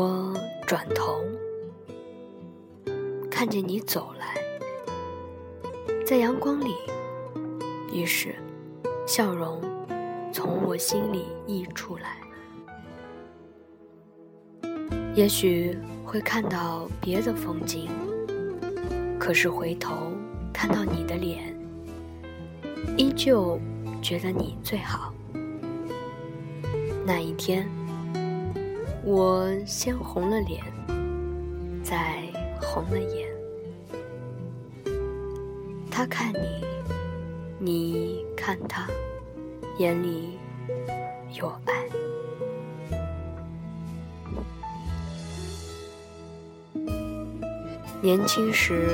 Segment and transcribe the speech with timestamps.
[0.00, 0.32] 我
[0.64, 1.24] 转头，
[3.28, 4.36] 看见你走来，
[6.06, 6.72] 在阳光里，
[7.92, 8.36] 于是
[9.08, 9.60] 笑容
[10.32, 12.20] 从我心里溢出来。
[15.16, 17.90] 也许会看到别的风景，
[19.18, 20.12] 可是回头
[20.52, 21.58] 看到你的脸，
[22.96, 23.58] 依旧
[24.00, 25.12] 觉得你最好。
[27.04, 27.68] 那一天。
[29.10, 30.62] 我先红了脸，
[31.82, 32.22] 再
[32.60, 33.26] 红了眼。
[35.90, 36.62] 他看你，
[37.58, 38.86] 你看他，
[39.78, 40.38] 眼里
[41.40, 41.88] 有爱。
[48.02, 48.90] 年轻时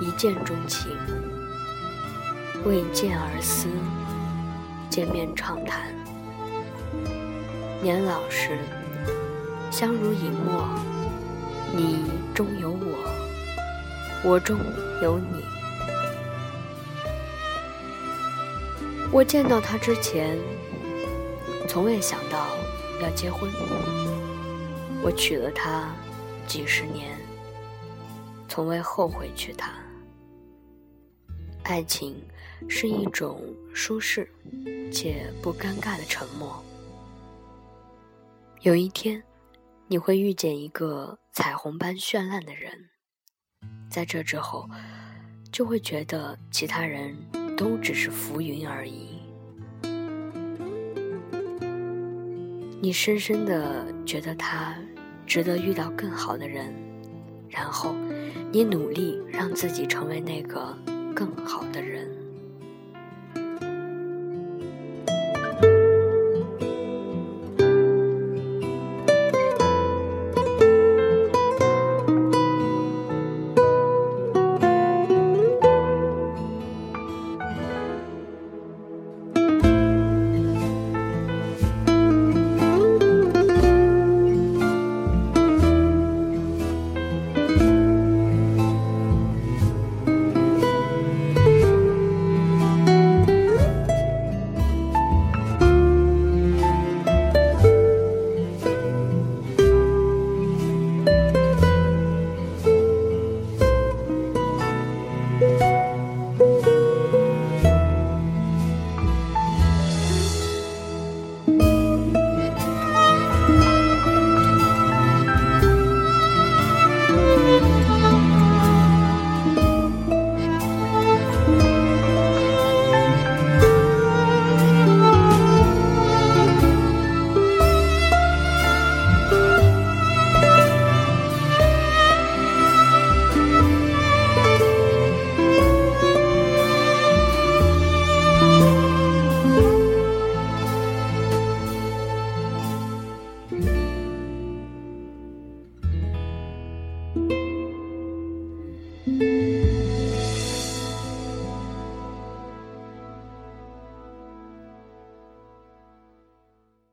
[0.00, 0.88] 一见钟情，
[2.64, 3.66] 为见而思，
[4.88, 5.92] 见面畅谈。
[7.82, 8.56] 年老时。
[9.70, 10.68] 相濡以沫，
[11.74, 13.12] 你中有我，
[14.24, 14.58] 我中
[15.02, 15.44] 有你。
[19.12, 20.38] 我见到他之前，
[21.68, 22.56] 从未想到
[23.02, 23.50] 要结婚。
[25.02, 25.94] 我娶了她
[26.46, 27.16] 几十年，
[28.48, 29.70] 从未后悔娶她。
[31.64, 32.16] 爱情
[32.68, 33.42] 是一种
[33.74, 34.28] 舒适
[34.90, 36.64] 且不尴尬的沉默。
[38.62, 39.22] 有一天。
[39.88, 42.90] 你会遇见一个彩虹般绚烂的人，
[43.88, 44.68] 在这之后，
[45.52, 47.16] 就会觉得其他人
[47.56, 49.20] 都只是浮云而已。
[52.80, 54.76] 你深深的觉得他
[55.24, 56.74] 值得遇到更好的人，
[57.48, 57.94] 然后
[58.50, 60.76] 你努力让自己成为那个
[61.14, 62.25] 更好的人。